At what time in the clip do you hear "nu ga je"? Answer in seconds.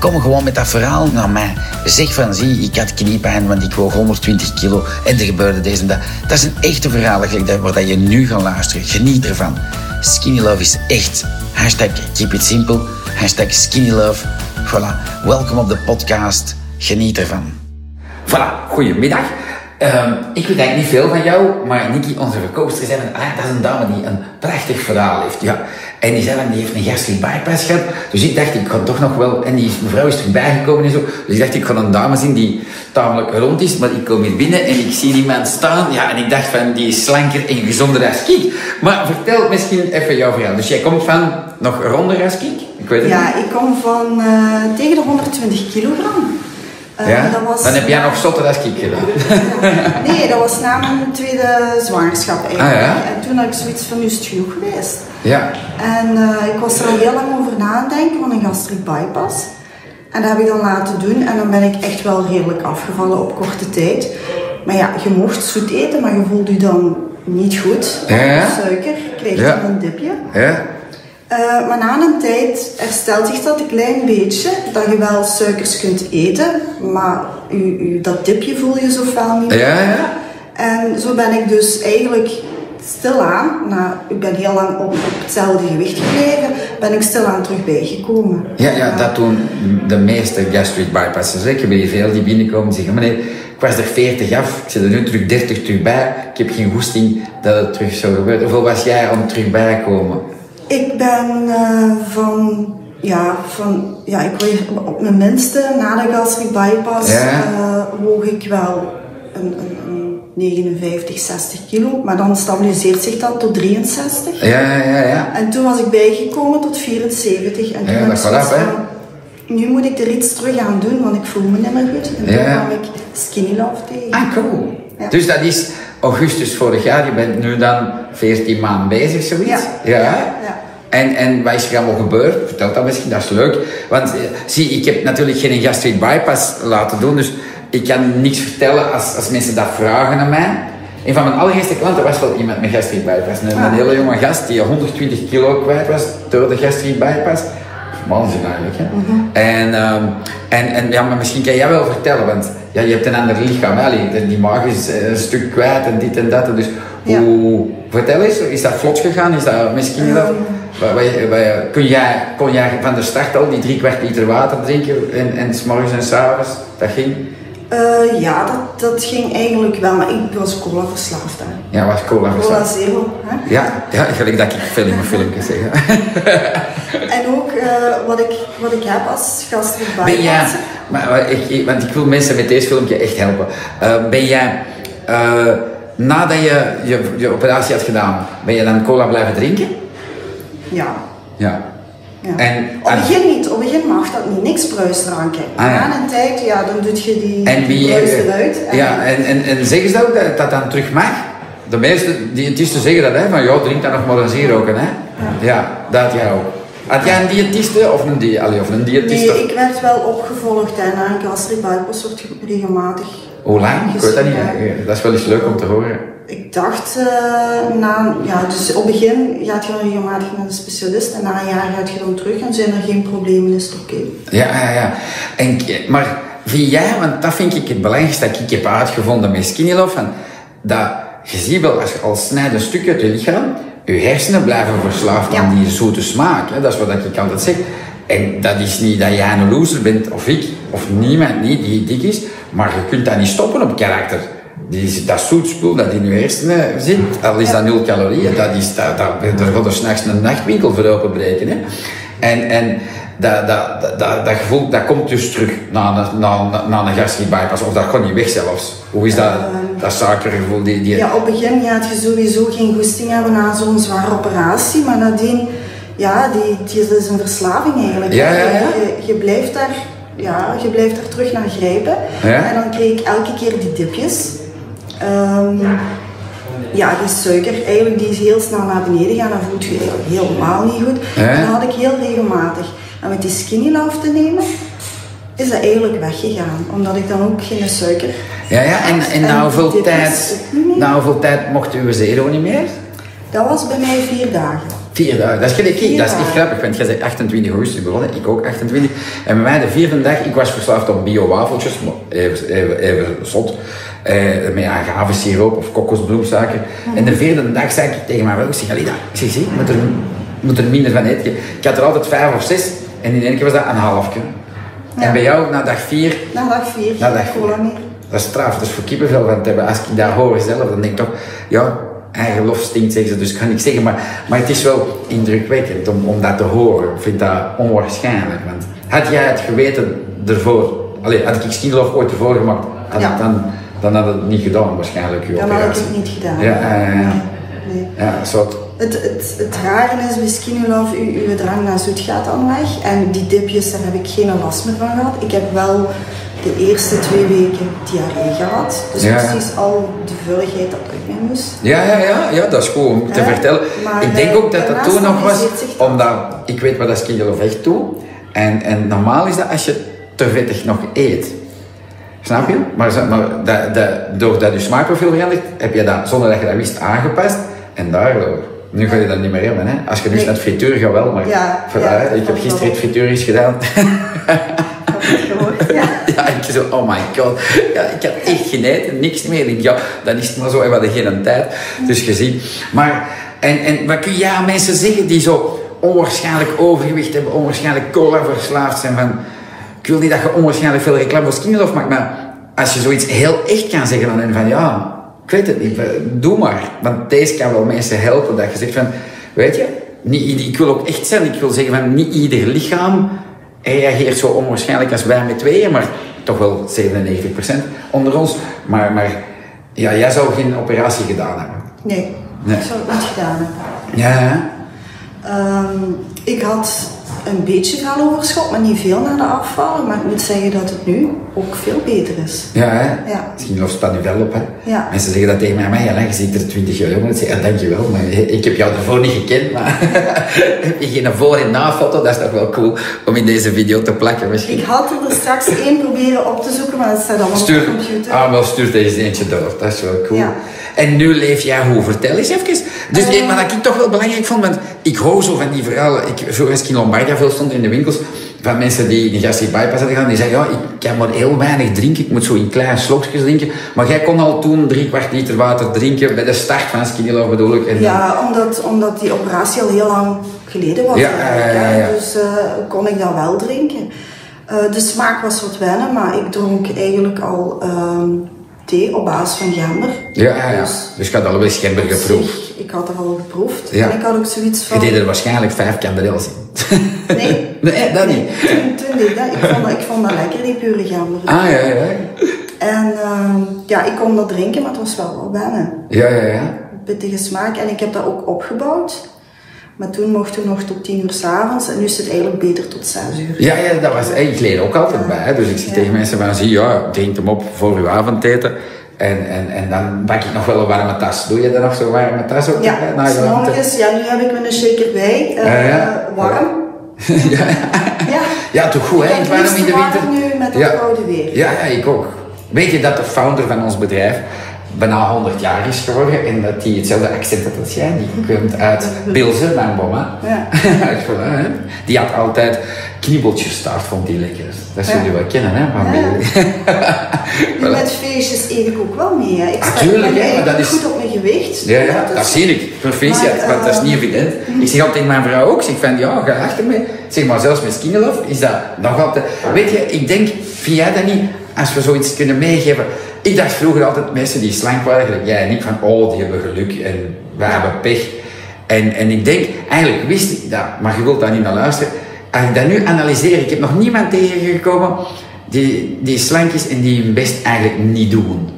368.70-369.06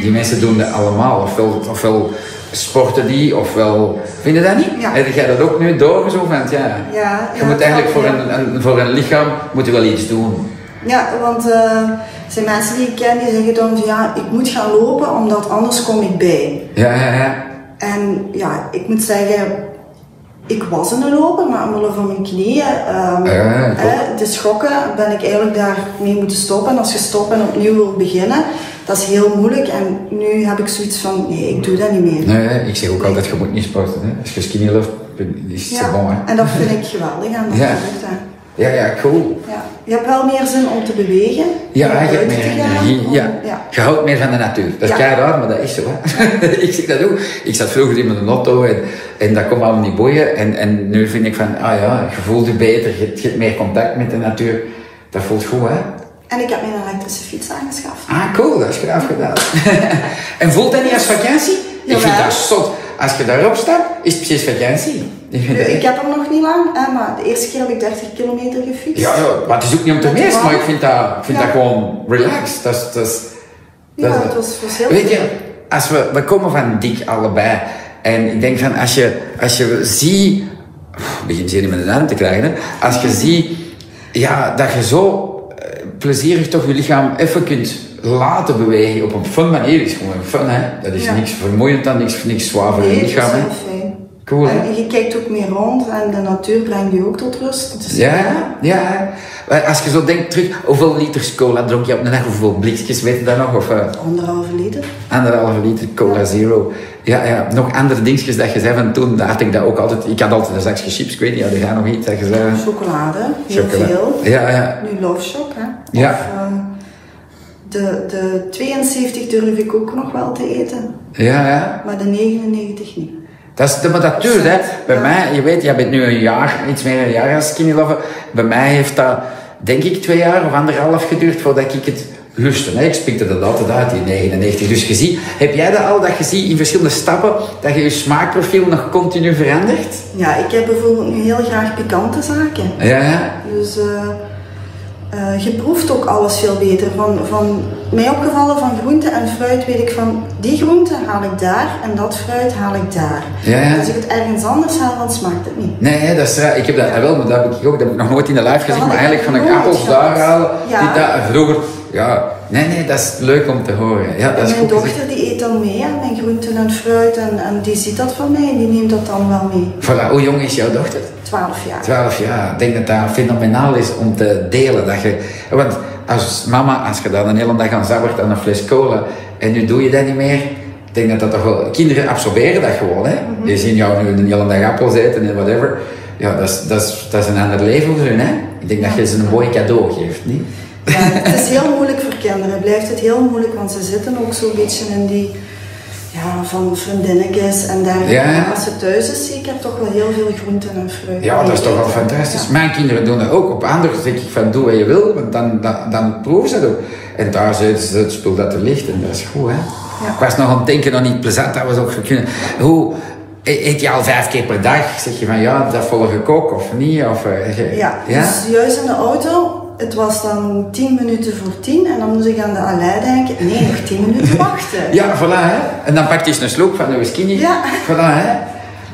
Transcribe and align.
Die 0.00 0.10
mensen 0.10 0.40
doen 0.40 0.58
dat 0.58 0.72
allemaal, 0.72 1.20
ofwel, 1.20 1.62
ofwel 1.68 2.10
sporten 2.50 3.06
die, 3.06 3.36
ofwel... 3.36 4.00
Vind 4.20 4.36
je 4.36 4.42
dat 4.42 4.56
niet? 4.56 4.70
Ja. 4.78 4.92
Heb 4.92 5.14
jij 5.14 5.26
dat 5.26 5.40
ook 5.40 5.60
nu 5.60 5.76
door? 5.76 6.10
Zo 6.10 6.26
van, 6.28 6.42
ja, 6.50 6.76
Ja, 6.92 7.30
je 7.38 7.44
moet 7.44 7.60
eigenlijk 7.60 7.92
voor 7.92 8.04
een, 8.04 8.38
een, 8.38 8.62
voor 8.62 8.80
een 8.80 8.90
lichaam 8.90 9.26
moet 9.52 9.66
je 9.66 9.72
wel 9.72 9.84
iets 9.84 10.08
doen. 10.08 10.50
Ja, 10.86 11.08
want 11.20 11.46
uh, 11.46 11.90
er 12.32 12.42
zijn 12.42 12.56
mensen 12.56 12.76
die 12.76 12.86
ik 12.86 12.94
ken 12.94 13.18
die 13.18 13.34
zeggen 13.34 13.54
dan 13.54 13.78
van 13.78 13.86
ja, 13.86 14.14
ik 14.16 14.30
moet 14.30 14.48
gaan 14.48 14.70
lopen 14.70 15.14
omdat 15.14 15.50
anders 15.50 15.82
kom 15.82 16.00
ik 16.00 16.18
bij. 16.18 16.62
Ja, 16.74 16.94
ja, 16.94 17.14
ja. 17.14 17.44
En 17.78 18.28
ja, 18.32 18.68
ik 18.70 18.88
moet 18.88 19.02
zeggen, 19.02 19.64
ik 20.46 20.62
was 20.62 20.92
een 20.92 21.14
loper, 21.14 21.48
maar 21.48 21.66
omwille 21.66 21.92
van 21.92 22.06
mijn 22.06 22.22
knieën, 22.22 22.64
um, 23.16 23.26
ja, 23.26 23.74
de 24.18 24.26
schokken, 24.26 24.70
ben 24.96 25.12
ik 25.12 25.22
eigenlijk 25.22 25.54
daarmee 25.54 26.14
moeten 26.14 26.36
stoppen. 26.36 26.72
En 26.72 26.78
als 26.78 26.92
je 26.92 26.98
stopt 26.98 27.32
en 27.32 27.40
opnieuw 27.40 27.74
wil 27.74 27.94
beginnen, 27.98 28.44
dat 28.84 28.96
is 28.96 29.04
heel 29.04 29.32
moeilijk. 29.36 29.68
En 29.68 29.98
nu 30.10 30.44
heb 30.44 30.58
ik 30.58 30.68
zoiets 30.68 30.96
van, 30.98 31.26
nee, 31.28 31.48
ik 31.48 31.64
doe 31.64 31.76
dat 31.76 31.90
niet 31.90 32.12
meer. 32.12 32.26
Nee, 32.26 32.68
ik 32.68 32.76
zeg 32.76 32.90
ook 32.90 33.02
altijd, 33.02 33.26
je 33.26 33.34
moet 33.34 33.52
niet 33.52 33.64
sporten. 33.64 34.00
Hè. 34.02 34.20
Als 34.20 34.34
je 34.34 34.40
skinny 34.40 34.70
loopt, 34.70 34.88
is 35.48 35.70
het 35.70 35.78
ja, 35.78 35.90
bon. 35.90 36.06
Hè. 36.06 36.16
En 36.26 36.36
dat 36.36 36.46
vind 36.48 36.70
ik 36.70 36.84
geweldig 36.84 37.36
aan 37.36 37.46
dat 37.48 37.58
ja. 37.58 37.74
Ja, 38.54 38.68
ja, 38.68 38.94
cool. 39.00 39.40
Ja. 39.48 39.64
Je 39.84 39.92
hebt 39.92 40.06
wel 40.06 40.24
meer 40.24 40.46
zin 40.46 40.68
om 40.68 40.84
te 40.84 40.92
bewegen. 40.92 41.44
Ja, 41.72 42.00
meer 42.10 42.20
energie. 42.20 43.10
Ja. 43.10 43.30
ja. 43.44 43.66
Je 43.70 43.80
houdt 43.80 44.04
meer 44.04 44.18
van 44.18 44.30
de 44.30 44.36
natuur. 44.36 44.70
Dat 44.78 44.90
is 44.90 44.96
ja. 44.96 45.14
raar, 45.14 45.38
maar 45.38 45.48
dat 45.48 45.58
is 45.58 45.74
zo. 45.74 45.82
Hè. 45.86 46.46
ik 46.66 46.72
zeg 46.72 46.84
dat 46.84 47.02
ook. 47.02 47.18
Ik 47.44 47.54
zat 47.54 47.70
vroeger 47.70 47.98
in 47.98 48.06
mijn 48.06 48.28
auto 48.28 48.64
en, 48.64 48.82
en 49.18 49.34
dat 49.34 49.48
komt 49.48 49.62
allemaal 49.62 49.82
niet 49.82 49.94
boeien. 49.94 50.36
En, 50.36 50.56
en 50.56 50.90
nu 50.90 51.08
vind 51.08 51.26
ik 51.26 51.34
van, 51.34 51.58
ah 51.58 51.80
ja, 51.80 52.08
je 52.10 52.22
voelt 52.22 52.46
je 52.46 52.52
beter, 52.52 52.90
je, 52.90 53.12
je 53.14 53.22
hebt 53.22 53.36
meer 53.36 53.54
contact 53.54 53.96
met 53.96 54.10
de 54.10 54.16
natuur. 54.16 54.62
Dat 55.10 55.22
voelt 55.22 55.44
goed, 55.44 55.68
hè? 55.68 55.80
En 56.28 56.40
ik 56.40 56.48
heb 56.48 56.60
mijn 56.60 56.82
elektrische 56.88 57.24
fiets 57.24 57.50
aangeschaft. 57.50 58.08
Ah, 58.08 58.34
cool, 58.34 58.58
dat 58.58 58.68
is 58.68 58.76
graag 58.76 59.06
gedaan. 59.06 59.34
en 60.38 60.52
voelt 60.52 60.72
dat 60.72 60.82
niet 60.82 60.92
als 60.92 61.04
vakantie? 61.04 61.58
Ik 61.84 61.98
vind 61.98 62.16
dat 62.16 62.32
zot. 62.32 62.70
Als 62.98 63.16
je 63.16 63.24
daarop 63.24 63.54
staat, 63.54 63.82
is 64.02 64.14
het 64.14 64.26
precies 64.26 64.48
vakantie. 64.48 65.10
Ik, 65.28 65.48
ik 65.66 65.82
heb 65.82 66.00
hem 66.00 66.10
nog 66.16 66.30
niet 66.30 66.42
lang, 66.42 66.64
hè, 66.72 66.92
maar 66.92 67.16
de 67.16 67.28
eerste 67.28 67.50
keer 67.50 67.60
heb 67.60 67.68
ik 67.68 67.80
30 67.80 68.02
kilometer 68.14 68.62
gefietst. 68.62 69.02
Ja, 69.02 69.14
ja 69.16 69.46
maar 69.48 69.56
het 69.60 69.72
is 69.72 69.78
ook 69.78 69.84
niet 69.84 69.94
om 69.94 70.00
te 70.00 70.10
meest, 70.12 70.42
maar 70.42 70.54
ik 70.54 70.60
vind 70.60 70.80
dat, 70.80 71.16
ik 71.18 71.24
vind 71.24 71.38
dat 71.38 71.50
gewoon 71.50 72.04
relaxed. 72.08 72.62
Dat 72.62 72.74
is, 72.74 72.92
dat 72.92 73.06
is, 73.06 73.20
ja, 73.94 74.08
dat 74.08 74.22
het 74.22 74.34
was, 74.34 74.58
was 74.62 74.78
heel 74.78 74.88
Weet 74.88 75.10
je, 75.10 75.28
als 75.68 75.88
we, 75.88 76.10
we 76.12 76.24
komen 76.24 76.50
van 76.50 76.76
dik 76.78 77.08
allebei. 77.08 77.60
En 78.02 78.26
ik 78.26 78.40
denk 78.40 78.58
van, 78.58 78.74
als 78.74 78.94
je, 78.94 79.20
als 79.40 79.56
je 79.56 79.78
ziet... 79.82 80.42
Ik 80.92 81.26
begin 81.26 81.60
niet 81.60 81.70
met 81.70 81.78
de 81.78 81.84
naam 81.84 82.06
te 82.06 82.14
krijgen, 82.14 82.42
hè. 82.42 82.52
Als 82.86 83.02
je 83.02 83.08
ziet 83.08 83.46
ja, 84.12 84.54
dat 84.56 84.72
je 84.72 84.82
zo 84.82 85.31
plezierig 86.02 86.48
toch 86.48 86.66
je 86.66 86.74
lichaam 86.74 87.14
even 87.16 87.44
kunt 87.44 87.74
laten 88.00 88.58
bewegen 88.58 89.04
op 89.04 89.14
een 89.14 89.26
fun 89.26 89.50
manier. 89.50 89.80
is 89.82 89.94
gewoon 89.94 90.24
fun, 90.24 90.48
hè. 90.48 90.62
Dat 90.82 90.92
is 90.92 91.10
niks 91.10 91.30
vermoeiend 91.30 91.84
dan, 91.84 91.98
niks, 91.98 92.24
niks 92.24 92.48
zwaar 92.48 92.72
voor 92.72 92.84
je 92.84 93.00
lichaam, 93.00 93.30
hè. 93.30 93.81
Cool, 94.24 94.48
en 94.48 94.74
je 94.74 94.86
kijkt 94.86 95.16
ook 95.16 95.28
meer 95.28 95.48
rond 95.48 95.88
en 95.88 96.10
de 96.10 96.20
natuur 96.20 96.60
brengt 96.60 96.92
je 96.92 97.06
ook 97.06 97.16
tot 97.16 97.38
rust. 97.42 97.82
Dus 97.82 97.96
ja, 97.96 98.56
ja. 98.60 99.12
Als 99.66 99.84
je 99.84 99.90
zo 99.90 100.04
denkt 100.04 100.30
terug, 100.30 100.60
hoeveel 100.64 100.96
liters 100.96 101.34
cola 101.34 101.64
dronk 101.64 101.86
je 101.86 101.94
op 101.94 102.04
een 102.04 102.10
dag? 102.10 102.24
Hoeveel 102.24 102.52
blikjes, 102.52 103.02
weet 103.02 103.18
je 103.18 103.24
dat 103.24 103.36
nog? 103.36 103.56
Of, 103.56 103.70
uh, 103.70 103.78
anderhalve 104.06 104.54
liter. 104.54 104.84
Anderhalve 105.08 105.60
liter 105.60 105.88
cola 105.94 106.24
zero. 106.24 106.72
Ja, 107.02 107.24
ja, 107.24 107.48
nog 107.54 107.74
andere 107.74 108.02
dingetjes 108.02 108.36
dat 108.36 108.52
je 108.52 108.60
zei 108.60 108.74
van 108.74 108.92
toen, 108.92 109.20
had 109.20 109.40
ik 109.40 109.52
dat 109.52 109.62
ook 109.62 109.78
altijd. 109.78 110.08
Ik 110.08 110.20
had 110.20 110.32
altijd 110.32 110.54
een 110.56 110.62
zakje 110.62 110.90
chips, 110.90 111.12
ik 111.12 111.20
weet 111.20 111.34
niet, 111.34 111.42
had 111.42 111.52
jij 111.52 111.72
nog 111.72 111.86
iets 111.86 112.06
dat 112.06 112.18
je 112.18 112.26
zei? 112.26 112.56
Chocolade, 112.64 113.18
heel 113.46 113.64
veel. 113.68 114.20
Ja, 114.22 114.50
ja. 114.50 114.80
Nu 114.82 115.00
Love 115.00 115.22
Shop, 115.22 115.52
hè. 115.54 115.98
Ja. 116.00 116.10
Of, 116.10 116.18
uh, 116.34 116.58
de, 117.68 118.04
de 118.08 118.46
72 118.50 119.26
durf 119.28 119.58
ik 119.58 119.74
ook 119.74 119.94
nog 119.94 120.12
wel 120.12 120.32
te 120.32 120.54
eten. 120.54 120.94
Ja, 121.12 121.48
ja. 121.48 121.82
Maar 121.86 121.98
de 121.98 122.04
99 122.04 122.96
niet. 122.96 123.10
Dat 123.54 123.68
is, 123.68 123.90
maar 123.90 124.00
dat 124.00 124.22
duurt, 124.22 124.44
hè. 124.44 124.58
Bij 124.86 125.00
mij, 125.00 125.34
je 125.34 125.42
weet, 125.42 125.62
jij 125.62 125.76
bent 125.76 125.90
nu 125.90 126.04
een 126.04 126.18
jaar, 126.18 126.54
iets 126.70 126.82
meer 126.82 127.02
een 127.02 127.12
jaar 127.12 127.34
als 127.34 127.48
skinny 127.48 127.72
lover. 127.72 127.96
Bij 128.30 128.44
mij 128.44 128.68
heeft 128.68 128.96
dat, 128.96 129.18
denk 129.58 129.82
ik, 129.82 130.02
twee 130.02 130.16
jaar 130.16 130.46
of 130.46 130.52
anderhalf 130.52 131.08
geduurd 131.08 131.40
voordat 131.40 131.74
ik 131.74 131.84
het 131.84 132.04
lustte. 132.34 132.78
Hè. 132.78 132.84
Ik 132.84 132.94
spikte 132.94 133.28
dat 133.28 133.42
altijd 133.42 133.70
uit, 133.70 133.90
die 133.90 134.00
99. 134.00 134.68
Dus 134.68 134.88
je 134.88 134.94
ziet, 134.94 135.18
heb 135.22 135.54
jij 135.54 135.70
dat 135.70 135.84
al, 135.84 136.00
dat 136.00 136.18
je 136.18 136.24
ziet 136.24 136.50
in 136.50 136.56
verschillende 136.56 136.90
stappen, 136.90 137.32
dat 137.60 137.74
je 137.74 137.82
je 137.82 137.90
smaakprofiel 137.90 138.66
nog 138.66 138.90
continu 138.90 139.34
verandert? 139.34 139.94
Ja, 140.16 140.36
ik 140.36 140.52
heb 140.52 140.66
bijvoorbeeld 140.66 141.14
nu 141.14 141.22
heel 141.22 141.44
graag 141.48 141.74
pikante 141.74 142.22
zaken. 142.22 142.70
Ja, 142.78 143.02
ja. 143.02 143.32
Dus... 143.52 143.78
Uh 143.78 143.84
uh, 145.14 145.44
je 145.44 145.50
proeft 145.50 145.90
ook 145.90 146.04
alles 146.04 146.38
veel 146.38 146.56
beter. 146.58 146.86
Van, 146.96 147.18
van 147.28 147.62
mij 147.90 148.08
opgevallen 148.08 148.58
van 148.58 148.70
groente 148.80 149.08
en 149.08 149.28
fruit 149.28 149.66
weet 149.66 149.78
ik 149.78 149.90
van 149.90 150.24
die 150.40 150.56
groente 150.56 150.94
haal 151.06 151.22
ik 151.22 151.38
daar 151.38 151.66
en 151.82 151.94
dat 151.94 152.16
fruit 152.16 152.54
haal 152.54 152.74
ik 152.74 152.92
daar. 152.94 153.22
Ja, 153.40 153.60
ja. 153.60 153.78
Als 153.78 153.88
ik 153.88 153.94
het 153.94 154.06
ergens 154.06 154.44
anders 154.44 154.78
haal, 154.78 154.98
dan 154.98 155.12
smaakt 155.12 155.44
het 155.44 155.58
niet. 155.58 155.80
Nee, 155.80 156.16
dat 156.16 156.28
is 156.28 156.38
raar. 156.38 156.56
Ik 156.56 156.66
heb 156.66 156.76
dat 156.76 157.00
wel, 157.00 157.16
maar 157.16 157.26
dat 157.26 157.42
heb 157.42 157.52
ik 157.52 157.66
ook 157.66 157.78
dat 157.78 157.80
heb 157.80 157.90
ik 157.90 157.96
nog 157.96 158.10
nooit 158.10 158.28
in 158.28 158.34
de 158.34 158.42
live 158.42 158.58
gezien. 158.58 158.86
Maar 158.86 158.96
eigenlijk 158.96 159.24
van 159.24 159.36
ik 159.36 159.50
appels 159.50 159.86
daar 159.86 160.18
halen. 160.18 160.50
Ja. 160.68 160.80
Die 160.80 161.02
dat, 161.02 161.08
vroeger, 161.30 161.56
ja, 161.92 162.24
nee, 162.52 162.68
nee, 162.68 162.84
dat 162.84 162.98
is 162.98 163.16
leuk 163.20 163.48
om 163.48 163.62
te 163.62 163.72
horen. 163.72 164.18
Ja, 164.18 164.32
dat 164.32 164.48
is 164.48 164.54
mijn 164.54 164.66
dochter 164.66 165.08
die 165.08 165.32
eet 165.32 165.38
dan 165.38 165.60
mee, 165.60 165.84
mijn 166.00 166.16
groenten 166.16 166.56
en 166.56 166.70
fruit. 166.70 167.16
En, 167.16 167.38
en 167.38 167.60
die 167.62 167.76
ziet 167.76 167.96
dat 167.96 168.12
van 168.12 168.32
mij 168.32 168.48
en 168.50 168.58
die 168.58 168.68
neemt 168.68 168.90
dat 168.90 169.06
dan 169.06 169.28
wel 169.28 169.50
mee. 169.52 169.72
Voilà. 169.80 170.10
Hoe 170.10 170.22
jong 170.22 170.42
is 170.42 170.54
jouw 170.54 170.70
dochter? 170.70 171.00
12 171.22 171.66
jaar. 171.68 171.82
12 171.82 172.18
jaar. 172.18 172.52
Ik 172.52 172.58
denk 172.58 172.74
dat 172.74 172.86
dat 172.86 173.10
fenomenaal 173.12 173.74
is 173.74 173.96
om 173.96 174.16
te 174.16 174.46
delen. 174.50 174.86
Dat 174.86 175.00
je, 175.00 175.18
want 175.50 175.76
als 176.06 176.44
mama, 176.44 176.88
als 176.88 177.00
je 177.02 177.10
dan 177.10 177.28
een 177.28 177.36
hele 177.36 177.56
dag 177.56 177.70
aan 177.70 177.84
zabbert 177.84 178.20
aan 178.20 178.30
een 178.30 178.36
fles 178.36 178.64
cola 178.64 179.02
en 179.38 179.52
nu 179.52 179.64
doe 179.64 179.82
je 179.82 179.90
dat 179.90 180.04
niet 180.04 180.16
meer, 180.16 180.34
ik 180.86 180.92
denk 180.92 181.08
dat 181.08 181.20
dat 181.20 181.30
toch 181.30 181.44
wel... 181.44 181.70
Kinderen 181.70 182.08
absorberen 182.08 182.62
dat 182.62 182.70
gewoon, 182.70 183.06
hè. 183.06 183.14
Mm 183.14 183.44
Die 183.44 183.56
zien 183.56 183.74
jou 183.74 184.02
nu 184.02 184.08
een 184.08 184.26
hele 184.26 184.46
dag 184.46 184.70
appels 184.70 184.94
eten 184.94 185.28
en 185.28 185.34
whatever. 185.34 185.78
Ja, 186.16 186.36
dat 186.36 186.48
is, 186.48 186.66
dat 186.68 186.82
is, 186.82 187.08
dat 187.10 187.22
is 187.22 187.28
een 187.28 187.38
ander 187.38 187.62
leven 187.62 187.96
voor 187.96 188.06
hun, 188.06 188.20
hè. 188.20 188.32
Ik 188.60 188.68
denk 188.68 188.82
dat 188.82 188.94
je 188.96 189.06
ze 189.06 189.16
een 189.16 189.28
mooi 189.30 189.48
cadeau 189.50 189.92
geeft, 189.92 190.20
niet? 190.22 190.42
Ja, 190.84 190.92
het 190.98 191.40
is 191.40 191.48
heel 191.48 191.70
moeilijk 191.76 192.00
voor 192.00 192.14
kinderen. 192.20 192.60
Blijft 192.60 192.88
het 192.88 192.98
heel 192.98 193.20
moeilijk, 193.20 193.54
want 193.54 193.70
ze 193.72 193.82
zitten 193.82 194.16
ook 194.26 194.34
zo'n 194.34 194.52
beetje 194.54 194.84
in 194.84 195.06
die 195.06 195.30
ja, 196.12 196.44
van 196.44 196.76
vriendinnetjes 196.76 197.66
en 197.66 197.82
daar 197.82 198.10
ja. 198.10 198.50
als 198.54 198.64
ze 198.64 198.76
thuis 198.76 199.10
is, 199.10 199.26
zie 199.26 199.34
ik 199.34 199.46
er 199.46 199.58
toch 199.60 199.78
wel 199.78 199.92
heel 199.92 200.12
veel 200.12 200.34
groenten 200.42 200.70
en 200.74 200.90
fruit. 200.90 201.24
Ja, 201.24 201.42
dat 201.42 201.52
is 201.52 201.60
toch 201.60 201.76
wel 201.76 201.88
fantastisch. 201.88 202.48
Mijn 202.48 202.72
kinderen 202.72 203.04
doen 203.04 203.18
dat 203.18 203.30
ook. 203.30 203.50
Op 203.50 203.64
anderen 203.64 204.02
zeg 204.02 204.14
ik 204.14 204.30
van 204.32 204.50
doe 204.50 204.64
wat 204.64 204.78
je 204.78 204.84
wil, 204.84 205.14
want 205.14 205.32
dan, 205.32 205.60
dan, 205.60 205.76
dan 205.90 206.20
proeven 206.22 206.48
ze 206.48 206.54
het 206.54 206.64
ook. 206.64 206.78
En 207.16 207.30
daar 207.30 207.54
zit 207.54 207.90
het 207.92 208.12
spul 208.12 208.34
dat 208.34 208.52
er 208.52 208.60
ligt 208.60 208.88
en 208.88 209.00
dat 209.00 209.16
is 209.16 209.24
goed 209.32 209.50
hè. 209.50 209.56
Ja. 210.04 210.12
Ik 210.12 210.18
was 210.18 210.36
nog 210.36 210.48
aan 210.48 210.56
het 210.56 210.66
denken, 210.66 210.92
nog 210.92 211.02
niet 211.02 211.20
plezant, 211.20 211.54
dat 211.54 211.62
was 211.62 211.76
ook 211.76 211.92
kunnen. 212.04 212.24
Hoe, 212.60 212.94
e-, 213.42 213.68
Eet 213.68 213.80
je 213.80 213.90
al 213.90 214.04
vijf 214.04 214.28
keer 214.28 214.42
per 214.42 214.62
dag? 214.62 215.00
Zeg 215.00 215.18
je 215.18 215.26
van 215.26 215.40
ja, 215.40 215.70
dat 215.70 215.84
volg 215.84 216.12
ik 216.12 216.28
ook 216.28 216.54
of 216.54 216.72
niet? 216.76 217.04
Of, 217.04 217.26
uh, 217.26 217.76
ja, 217.76 218.02
ja, 218.06 218.20
dus 218.20 218.52
juist 218.52 218.80
in 218.80 218.86
de 218.86 218.94
auto 218.94 219.61
het 219.76 219.94
was 219.94 220.22
dan 220.22 220.68
10 220.70 220.94
minuten 220.94 221.36
voor 221.36 221.60
10 221.60 221.86
en 221.86 221.98
dan 221.98 222.12
moest 222.12 222.26
ik 222.26 222.38
aan 222.38 222.54
de 222.54 222.60
allei 222.60 223.00
denken, 223.00 223.46
nee, 223.46 223.66
nog 223.66 223.76
10 223.84 224.00
minuten 224.06 224.36
wachten. 224.36 224.78
ja, 224.92 225.16
voilà, 225.16 225.40
hè. 225.50 225.58
En 225.84 225.94
dan 225.94 226.06
pak 226.06 226.20
je 226.20 226.26
eens 226.26 226.40
een 226.40 226.50
sloop 226.50 226.76
van 226.76 226.90
de 226.90 226.96
whisky. 226.96 227.22
Ja. 227.22 227.60
Voilà, 227.86 228.14
hè. 228.14 228.36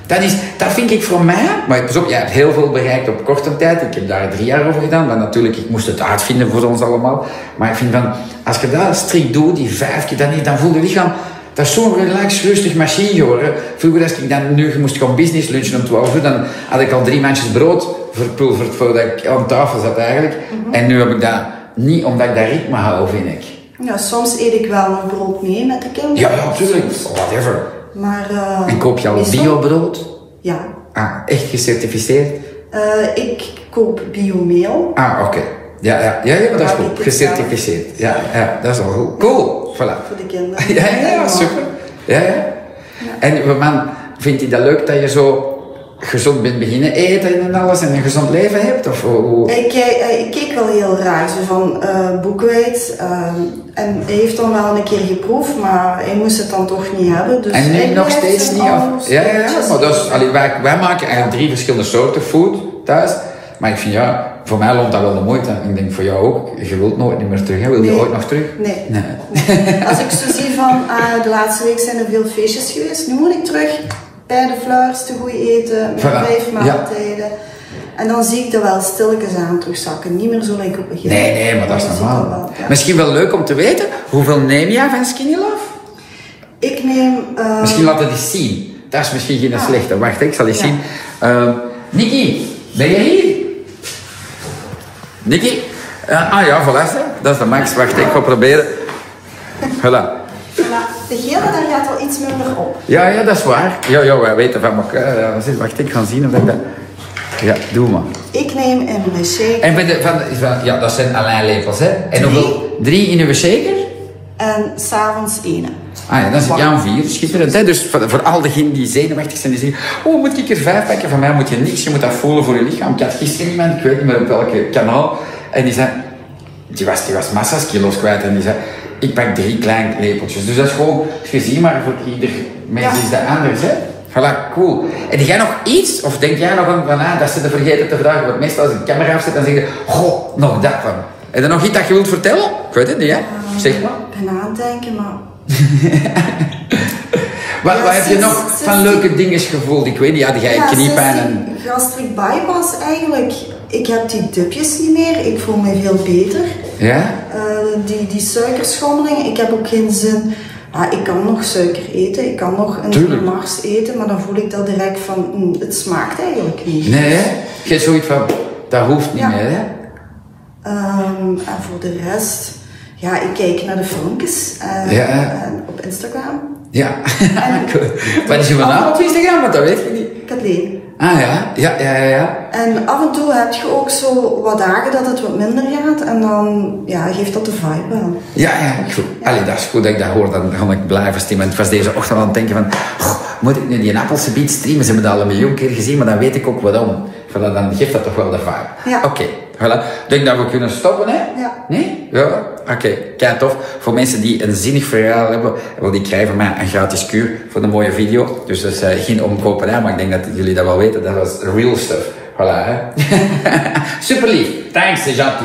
Dat, 0.06 0.23
is, 0.23 0.35
dat 0.56 0.73
vind 0.73 0.90
ik 0.90 1.02
voor 1.02 1.25
mij, 1.25 1.47
maar 1.68 1.82
pas 1.82 1.97
op, 1.97 2.08
je 2.08 2.14
hebt 2.14 2.30
heel 2.30 2.52
veel 2.52 2.70
bereikt 2.70 3.08
op 3.08 3.25
korte 3.25 3.56
tijd. 3.56 3.82
Ik 3.82 3.94
heb 3.94 4.08
daar 4.08 4.30
drie 4.30 4.44
jaar 4.44 4.68
over 4.68 4.80
gedaan, 4.80 5.06
maar 5.06 5.16
natuurlijk, 5.16 5.56
ik 5.56 5.70
moest 5.70 5.87
het 5.87 6.00
uitvinden 6.00 6.50
voor 6.50 6.64
ons 6.64 6.80
allemaal. 6.80 7.26
Maar 7.56 7.70
ik 7.70 7.76
vind 7.76 7.92
van, 7.92 8.12
als 8.44 8.61
je 8.61 8.70
dat 8.70 8.97
strikt 8.97 9.32
doet, 9.32 9.56
die 9.56 9.75
vijf 9.75 10.04
keer, 10.04 10.16
dan, 10.16 10.30
dan 10.42 10.58
voel 10.58 10.75
je 10.75 10.80
lichaam 10.80 11.12
dat 11.58 11.66
is 11.66 11.73
zo'n 11.73 11.94
relax, 11.94 12.42
rustig 12.42 12.75
machine 12.75 13.08
geworden. 13.08 13.54
Vroeger 13.76 14.02
als 14.02 14.12
ik 14.12 14.28
dan 14.28 14.54
nu 14.54 14.78
moest 14.78 14.97
gaan 14.97 15.14
business 15.14 15.49
lunchen 15.49 15.80
om 15.80 15.87
12 15.87 16.14
uur, 16.14 16.23
dan 16.23 16.44
had 16.68 16.80
ik 16.80 16.92
al 16.92 17.02
drie 17.02 17.20
mandjes 17.20 17.47
brood 17.47 17.87
verpulverd 18.12 18.74
voordat 18.74 19.02
ik 19.02 19.26
aan 19.26 19.46
tafel 19.46 19.80
zat 19.80 19.96
eigenlijk. 19.96 20.36
Mhm. 20.36 20.74
En 20.74 20.86
nu 20.86 20.98
heb 20.98 21.10
ik 21.10 21.20
dat 21.20 21.40
niet 21.74 22.04
omdat 22.04 22.28
ik 22.28 22.34
dat 22.34 22.44
ritme 22.44 22.76
hou, 22.76 23.08
vind 23.08 23.26
ik. 23.26 23.44
Ja, 23.80 23.96
soms 23.96 24.40
eet 24.40 24.52
ik 24.52 24.66
wel 24.66 24.84
een 24.86 25.08
brood 25.08 25.42
mee 25.42 25.66
met 25.66 25.82
de 25.82 25.88
kinderen. 25.88 26.16
Ja, 26.16 26.30
ja, 26.30 26.44
natuurlijk. 26.44 26.92
Whatever. 26.92 27.66
Maar... 27.92 28.26
Uh, 28.30 28.72
en 28.72 28.78
koop 28.78 28.98
je 28.98 29.08
al 29.08 29.22
biobrood? 29.30 30.06
Ja. 30.40 30.66
Ah, 30.92 31.14
echt 31.26 31.44
gecertificeerd? 31.50 32.36
Uh, 32.74 33.24
ik 33.24 33.44
koop 33.70 34.00
biomeel. 34.12 34.90
Ah, 34.94 35.24
oké. 35.26 35.42
Ja, 35.80 36.00
ja, 36.00 36.20
ja, 36.24 36.34
ja, 36.34 36.50
dat 36.50 36.60
is 36.60 36.70
goed. 36.70 37.02
Gecertificeerd. 37.02 37.98
Ja, 37.98 38.16
ja, 38.32 38.58
dat 38.62 38.72
is 38.72 38.78
wel 38.78 38.92
goed. 38.92 39.18
Cool. 39.18 39.74
Voilà. 39.74 40.06
Voor 40.06 40.16
de 40.16 40.26
kinderen. 40.26 40.74
Ja, 40.74 40.86
ja, 41.00 41.08
ja 41.08 41.28
super. 41.28 41.62
Ja, 42.04 42.20
ja. 42.20 42.56
En 43.18 43.58
man, 43.58 43.82
vindt 44.18 44.40
hij 44.40 44.50
dat 44.50 44.60
leuk 44.60 44.86
dat 44.86 45.00
je 45.00 45.08
zo 45.08 45.57
gezond 45.99 46.43
bent 46.43 46.59
beginnen 46.59 46.93
eten 46.93 47.40
en 47.40 47.55
alles 47.55 47.81
en 47.81 47.95
een 47.95 48.02
gezond 48.02 48.31
leven 48.31 48.61
hebt? 48.61 48.87
Of 48.87 49.02
hoe? 49.02 49.50
Ik, 49.50 49.73
eh, 49.73 50.21
ik 50.21 50.31
keek 50.31 50.52
wel 50.55 50.67
heel 50.67 50.97
raar, 50.99 51.28
zo 51.28 51.35
van 51.47 51.83
uh, 51.83 52.21
boekwijd. 52.21 52.97
Uh, 53.00 53.26
en 53.75 54.02
hij 54.07 54.14
heeft 54.14 54.37
dan 54.37 54.52
wel 54.52 54.76
een 54.76 54.83
keer 54.83 54.99
geproefd, 54.99 55.59
maar 55.61 56.05
hij 56.05 56.14
moest 56.14 56.38
het 56.38 56.50
dan 56.50 56.67
toch 56.67 56.85
niet 56.99 57.14
hebben. 57.14 57.43
Dus 57.43 57.52
en 57.52 57.73
nu 57.73 57.95
nog 57.95 58.11
steeds 58.11 58.50
niet? 58.50 58.61
Of? 58.61 59.09
Ja, 59.09 59.23
ja, 59.23 59.38
ja. 59.38 59.69
Maar 59.69 59.78
dat 59.78 59.95
is, 59.95 60.11
allee, 60.11 60.28
wij, 60.28 60.52
wij 60.62 60.78
maken 60.78 61.07
eigenlijk 61.07 61.37
drie 61.37 61.49
verschillende 61.49 61.87
soorten 61.87 62.23
food 62.23 62.57
thuis. 62.85 63.12
Maar 63.59 63.71
ik 63.71 63.76
vind 63.76 63.93
ja, 63.93 64.33
voor 64.45 64.59
mij 64.59 64.75
loont 64.75 64.93
dat 64.93 65.00
wel 65.00 65.14
de 65.14 65.21
moeite. 65.21 65.50
Ik 65.69 65.76
denk 65.76 65.93
voor 65.93 66.05
jou 66.05 66.26
ook. 66.26 66.59
Je 66.62 66.76
wilt 66.76 66.99
nooit 66.99 67.28
meer 67.28 67.43
terug. 67.43 67.62
Hè? 67.62 67.71
Wil 67.71 67.83
je 67.83 67.99
ooit 67.99 68.12
nog 68.12 68.25
terug? 68.25 68.45
Nee. 68.59 68.85
nee. 68.88 69.02
Als 69.88 69.99
ik 69.99 70.11
zo 70.11 70.40
zie 70.40 70.55
van 70.55 70.83
uh, 70.88 71.23
de 71.23 71.28
laatste 71.28 71.64
week 71.64 71.78
zijn 71.78 71.99
er 71.99 72.05
veel 72.11 72.25
feestjes 72.25 72.73
geweest. 72.73 73.09
Nu 73.09 73.14
moet 73.14 73.35
ik 73.35 73.45
terug 73.45 73.71
bij 74.28 74.47
de 74.47 74.54
flowers 74.64 75.04
te 75.06 75.12
goed 75.20 75.30
eten. 75.30 75.90
Met 75.94 76.00
vijf 76.00 76.52
maaltijden. 76.52 77.30
En 77.97 78.08
dan 78.08 78.25
zie 78.25 78.44
ik 78.44 78.52
dat 78.52 78.62
wel 78.62 78.80
stilletjes 78.80 79.35
aan 79.35 79.58
terugzakken. 79.61 80.16
Niet 80.16 80.30
meer 80.30 80.42
zo 80.42 80.56
lekker 80.56 80.78
op 80.80 80.88
het 80.88 80.88
begin. 80.88 81.11
Nee, 81.11 81.32
nee, 81.32 81.54
maar 81.58 81.68
dat 81.68 81.76
is 81.76 81.82
normaal. 81.99 82.28
wel, 82.28 82.50
ja. 82.58 82.66
Misschien 82.68 82.97
wel 82.97 83.12
leuk 83.12 83.32
om 83.32 83.44
te 83.44 83.54
weten, 83.54 83.87
hoeveel 84.08 84.38
neem 84.40 84.68
jij 84.68 84.88
van 84.90 85.04
Skinny 85.04 85.35
Love? 85.35 85.62
Ik 86.58 86.85
neem... 86.85 87.18
eh, 87.37 87.61
Misschien 87.61 87.85
laten 87.85 88.04
we 88.06 88.11
eens 88.12 88.30
zien. 88.30 88.82
Dat 88.90 89.00
is 89.04 89.12
misschien 89.12 89.38
geen 89.38 89.54
Ah. 89.54 89.66
slechte. 89.66 89.99
Wacht, 89.99 90.20
ik 90.20 90.35
zal 90.35 90.47
eens 90.47 90.58
Ja. 90.58 90.64
zien. 90.64 90.78
Ehm 91.18 91.50
Nicky, 91.90 92.40
ben 92.76 92.88
je 92.90 92.97
hier? 92.99 93.35
Nicky? 95.23 95.58
Eh, 96.06 96.32
ah 96.32 96.47
ja, 96.47 96.62
voilà. 96.64 96.97
Dat 97.23 97.32
is 97.32 97.38
de 97.38 97.44
max. 97.44 97.75
Wacht, 97.75 97.99
ik 97.99 98.06
ga 98.12 98.20
proberen. 98.20 98.66
Voilà. 99.80 100.27
De 101.08 101.16
gele, 101.16 101.40
daar 101.40 101.64
gaat 101.70 101.88
wel 101.88 102.08
iets 102.08 102.18
minder 102.18 102.56
op. 102.56 102.76
Ja, 102.84 103.08
ja, 103.08 103.22
dat 103.22 103.36
is 103.36 103.44
waar. 103.44 103.78
Ja, 103.88 104.02
ja, 104.02 104.20
wij 104.20 104.34
weten 104.34 104.60
van 104.60 104.76
elkaar. 104.76 105.42
Wacht, 105.58 105.78
ik 105.78 105.92
ga 105.92 106.04
zien 106.04 106.26
of 106.26 106.32
ik 106.32 106.46
dat... 106.46 106.54
Ja, 107.40 107.54
doe 107.72 107.88
maar. 107.88 108.02
Ik 108.30 108.54
neem 108.54 108.84
mijn 109.12 109.24
shaker 109.24 109.60
En 109.60 109.74
bij 109.74 109.86
de, 109.86 109.98
van, 110.02 110.20
van, 110.38 110.64
ja, 110.64 110.78
dat 110.78 110.92
zijn 110.92 111.16
alleen 111.16 111.44
lepels, 111.44 111.78
hè? 111.78 111.88
En 111.88 112.22
hoeveel? 112.22 112.76
Drie 112.80 113.06
in 113.06 113.26
uw 113.26 113.34
shaker? 113.34 113.86
en 114.38 114.72
s'avonds 114.76 115.40
ene. 115.44 115.68
Ah 116.06 116.20
ja, 116.20 116.30
dan 116.30 116.40
zit 116.40 116.56
je 116.56 116.62
aan 116.62 116.80
vier. 116.80 117.08
Schitterend, 117.08 117.52
hè? 117.52 117.64
Dus 117.64 117.86
voor, 117.86 118.10
voor 118.10 118.22
al 118.22 118.40
diegenen 118.40 118.72
die 118.72 118.86
zenuwachtig 118.86 119.38
zijn, 119.38 119.52
die 119.52 119.60
zeggen... 119.60 119.78
Oh, 120.04 120.20
moet 120.20 120.38
ik 120.38 120.50
er 120.50 120.56
vijf 120.56 120.86
pakken? 120.86 121.08
Van 121.08 121.18
mij 121.18 121.32
moet 121.32 121.48
je 121.48 121.56
niks. 121.56 121.84
Je 121.84 121.90
moet 121.90 122.00
dat 122.00 122.12
voelen 122.12 122.44
voor 122.44 122.54
je 122.54 122.62
lichaam. 122.62 122.92
Ik 122.92 123.00
had 123.00 123.14
gisteren 123.14 123.50
iemand, 123.50 123.76
ik 123.76 123.82
weet 123.82 123.96
niet 123.96 124.04
meer 124.04 124.20
op 124.20 124.28
welke 124.28 124.68
kanaal. 124.72 125.18
En 125.50 125.64
die 125.64 125.72
zei... 125.72 125.88
Die 126.66 126.86
was, 126.86 127.06
die 127.06 127.14
was 127.14 127.30
massa's 127.30 127.66
kilo's 127.66 127.98
kwijt. 127.98 128.22
En 128.22 128.34
die 128.34 128.42
zei... 128.42 128.54
Ik 128.99 129.14
pak 129.14 129.35
drie 129.35 129.59
kleine 129.59 129.95
lepeltjes. 130.00 130.47
Dus 130.47 130.57
dat 130.57 130.67
is 130.67 130.73
gewoon... 130.73 131.07
Je 131.31 131.40
ziet 131.40 131.61
maar, 131.61 131.81
voor 131.85 132.12
ieder 132.14 132.31
mens 132.69 132.87
Ja. 132.87 132.93
is 133.02 133.11
dat 133.11 133.21
anders, 133.38 133.61
hè? 133.62 133.73
Voilà, 134.12 134.52
cool. 134.52 134.85
En 135.11 135.25
jij 135.25 135.37
nog 135.37 135.55
iets? 135.64 136.00
Of 136.00 136.19
denk 136.19 136.38
jij 136.38 136.55
nog 136.55 136.67
aan 136.67 136.83
van, 136.87 136.99
ah, 136.99 137.19
dat 137.19 137.31
ze 137.31 137.40
te 137.40 137.49
vergeten 137.49 137.88
te 137.88 137.97
vragen? 137.97 138.26
Want 138.26 138.40
meestal 138.40 138.64
als 138.64 138.73
een 138.73 138.85
camera 138.85 139.14
afzet, 139.14 139.35
dan 139.35 139.45
zeg 139.45 139.55
je... 139.55 139.69
Goh, 139.87 140.37
nog 140.37 140.61
dat 140.61 140.73
van. 140.83 140.93
En 141.31 141.43
er 141.43 141.49
nog 141.49 141.64
iets 141.64 141.73
dat 141.73 141.87
je 141.88 141.95
wilt 141.95 142.09
vertellen? 142.09 142.45
Ik 142.45 142.75
weet 142.75 142.88
het 142.88 142.99
niet, 142.99 143.11
hè? 143.11 143.19
Zeg 143.57 143.73
maar. 143.83 143.90
Ik 144.21 144.25
ben 144.26 144.28
aan 144.40 144.49
het 144.49 144.57
denken, 144.57 144.95
maar... 144.95 145.17
Wat, 147.62 147.76
Ja, 147.76 147.83
wat 147.83 147.93
heb 147.93 148.07
je 148.07 148.19
nog 148.19 148.45
van 148.62 148.83
leuke 148.83 149.14
dingen 149.14 149.38
gevoeld? 149.40 149.87
Ik 149.87 149.99
weet 149.99 150.12
niet, 150.12 150.23
had 150.25 150.40
jij 150.43 150.55
Ja, 150.55 150.67
kniepijn 150.67 151.17
en... 151.19 151.57
gastric 151.67 152.14
bypass 152.14 152.78
eigenlijk. 152.87 153.33
Ik 153.68 153.87
heb 153.87 154.08
die 154.10 154.30
dipjes 154.30 154.78
niet 154.78 154.92
meer. 154.92 155.26
Ik 155.26 155.38
voel 155.38 155.56
me 155.56 155.80
veel 155.82 155.94
beter. 156.04 156.40
Ja? 156.78 157.14
Eh, 157.34 157.40
die, 157.84 158.06
die 158.06 158.20
suikerschommeling, 158.20 159.26
ik 159.26 159.37
heb 159.37 159.52
ook 159.52 159.68
geen 159.68 159.90
zin. 159.90 160.32
Ja, 160.72 160.90
ik 160.90 161.04
kan 161.04 161.25
nog 161.25 161.44
suiker 161.44 161.90
eten, 161.92 162.25
ik 162.30 162.37
kan 162.37 162.54
nog 162.54 162.80
een 162.84 162.90
Tuurlijk. 162.90 163.22
mars 163.22 163.62
eten, 163.62 163.98
maar 163.98 164.06
dan 164.06 164.20
voel 164.20 164.37
ik 164.37 164.50
dat 164.50 164.66
direct 164.66 165.00
van, 165.00 165.30
mm, 165.34 165.54
het 165.58 165.75
smaakt 165.75 166.20
eigenlijk 166.20 166.66
niet. 166.66 166.88
Nee, 166.88 167.12
hè? 167.12 167.30
Je 167.64 167.70
hebt 167.72 167.82
zoiets 167.82 168.06
van, 168.06 168.22
dat 168.68 168.87
hoeft 168.87 169.12
niet 169.12 169.22
Ja. 169.22 169.28
meer, 169.28 169.50
hè? 169.50 169.60
Ehm, 170.62 171.28
en 171.30 171.62
voor 171.70 171.80
de 171.80 171.96
rest, 172.12 172.50
ja, 172.96 173.20
ik 173.20 173.34
kijk 173.34 173.64
naar 173.64 173.76
de 173.76 173.84
filmpjes 173.84 174.56
eh, 174.60 174.92
Ja. 174.92 175.06
en 175.44 175.64
op 175.68 175.80
Instagram. 175.80 176.40
Ja. 176.70 176.94
Cool. 177.72 177.84
Wat 178.26 178.38
is 178.38 178.48
je 178.48 178.54
naam 178.54 178.92
op 178.92 179.00
Instagram? 179.00 179.40
Want 179.40 179.52
dat 179.52 179.62
weet 179.62 179.78
je 179.78 179.90
niet. 179.92 180.25
Kathleen. 180.26 180.77
Ah 181.00 181.21
ja, 181.21 181.52
ja, 181.55 181.73
ja, 181.78 181.97
ja. 181.97 182.05
ja. 182.09 182.37
En 182.50 182.88
af 182.88 183.00
en 183.00 183.12
toe 183.12 183.33
heb 183.33 183.52
je 183.52 183.75
ook 183.81 183.90
zo 183.90 184.40
wat 184.43 184.59
dagen 184.59 184.93
dat 184.93 185.07
het 185.07 185.21
wat 185.21 185.37
minder 185.37 185.64
gaat 185.85 186.00
en 186.00 186.21
dan 186.21 186.78
ja, 186.87 187.07
geeft 187.12 187.33
dat 187.33 187.45
de 187.45 187.52
vibe 187.52 187.88
wel. 187.88 188.23
Ja, 188.33 188.50
ja, 188.50 188.93
goed. 188.95 189.05
Allee, 189.23 189.45
dat 189.45 189.57
is 189.59 189.64
goed 189.67 189.83
dat 189.83 189.93
ik 189.93 189.99
dat 189.99 190.09
hoor. 190.09 190.31
Dan 190.31 190.52
ga 190.52 190.73
ik 190.73 190.87
blijven 190.87 191.21
stemmen. 191.21 191.50
Ik 191.50 191.57
was 191.57 191.69
deze 191.69 191.95
ochtend 191.95 192.19
aan 192.19 192.25
het 192.25 192.35
denken 192.35 192.55
van... 192.55 192.67
"Goh, 192.99 193.17
moet 193.40 193.57
ik 193.57 193.69
nu 193.69 193.81
die 193.81 193.99
Appelse 193.99 194.31
beat 194.31 194.50
streamen? 194.50 194.85
Ze 194.85 194.93
hebben 194.93 195.11
dat 195.11 195.19
al 195.19 195.26
een 195.26 195.26
miljoen 195.37 195.55
keer 195.55 195.71
gezien, 195.71 195.99
maar 195.99 196.07
dan 196.07 196.19
weet 196.19 196.35
ik 196.35 196.47
ook 196.47 196.61
waarom. 196.61 197.05
Voilà, 197.28 197.52
dan 197.55 197.75
geeft 197.75 197.93
dat 197.93 198.02
toch 198.05 198.14
wel 198.14 198.31
de 198.31 198.38
vibe. 198.38 198.90
Ja. 198.90 199.00
Oké, 199.05 199.25
voilà. 199.57 199.83
Ik 200.05 200.09
denk 200.09 200.26
dat 200.26 200.37
we 200.37 200.47
kunnen 200.50 200.71
stoppen, 200.71 201.09
hè? 201.09 201.40
Ja. 201.40 201.64
Nee? 201.69 202.09
Ja? 202.12 202.28
Oké, 202.70 202.88
kijk 203.16 203.38
tof. 203.38 203.56
Voor 203.78 203.92
mensen 203.92 204.20
die 204.20 204.42
een 204.42 204.54
zinnig 204.54 204.84
verhaal 204.84 205.30
hebben, 205.30 205.52
wel, 205.80 205.90
die 205.90 206.00
krijgen 206.00 206.28
van 206.28 206.37
mij 206.37 206.52
een 206.58 206.68
gratis 206.68 207.06
kuur 207.06 207.30
voor 207.48 207.62
een 207.62 207.70
mooie 207.70 207.92
video. 207.92 208.42
Dus 208.46 208.62
dat 208.62 208.72
is 208.72 208.80
eh, 208.80 209.04
geen 209.04 209.23
omkoperij, 209.23 209.80
maar 209.80 209.93
ik 209.93 209.99
denk 209.99 210.10
dat 210.10 210.36
jullie 210.36 210.54
dat 210.54 210.64
wel 210.64 210.78
weten. 210.78 211.02
Dat 211.02 211.14
was 211.14 211.54
real 211.54 211.76
stuff. 211.76 212.06
Voilà, 212.32 212.64
hè? 212.64 213.02
Super 214.00 214.28
lief. 214.28 214.49
Thanks, 214.73 215.04
Janti. 215.04 215.45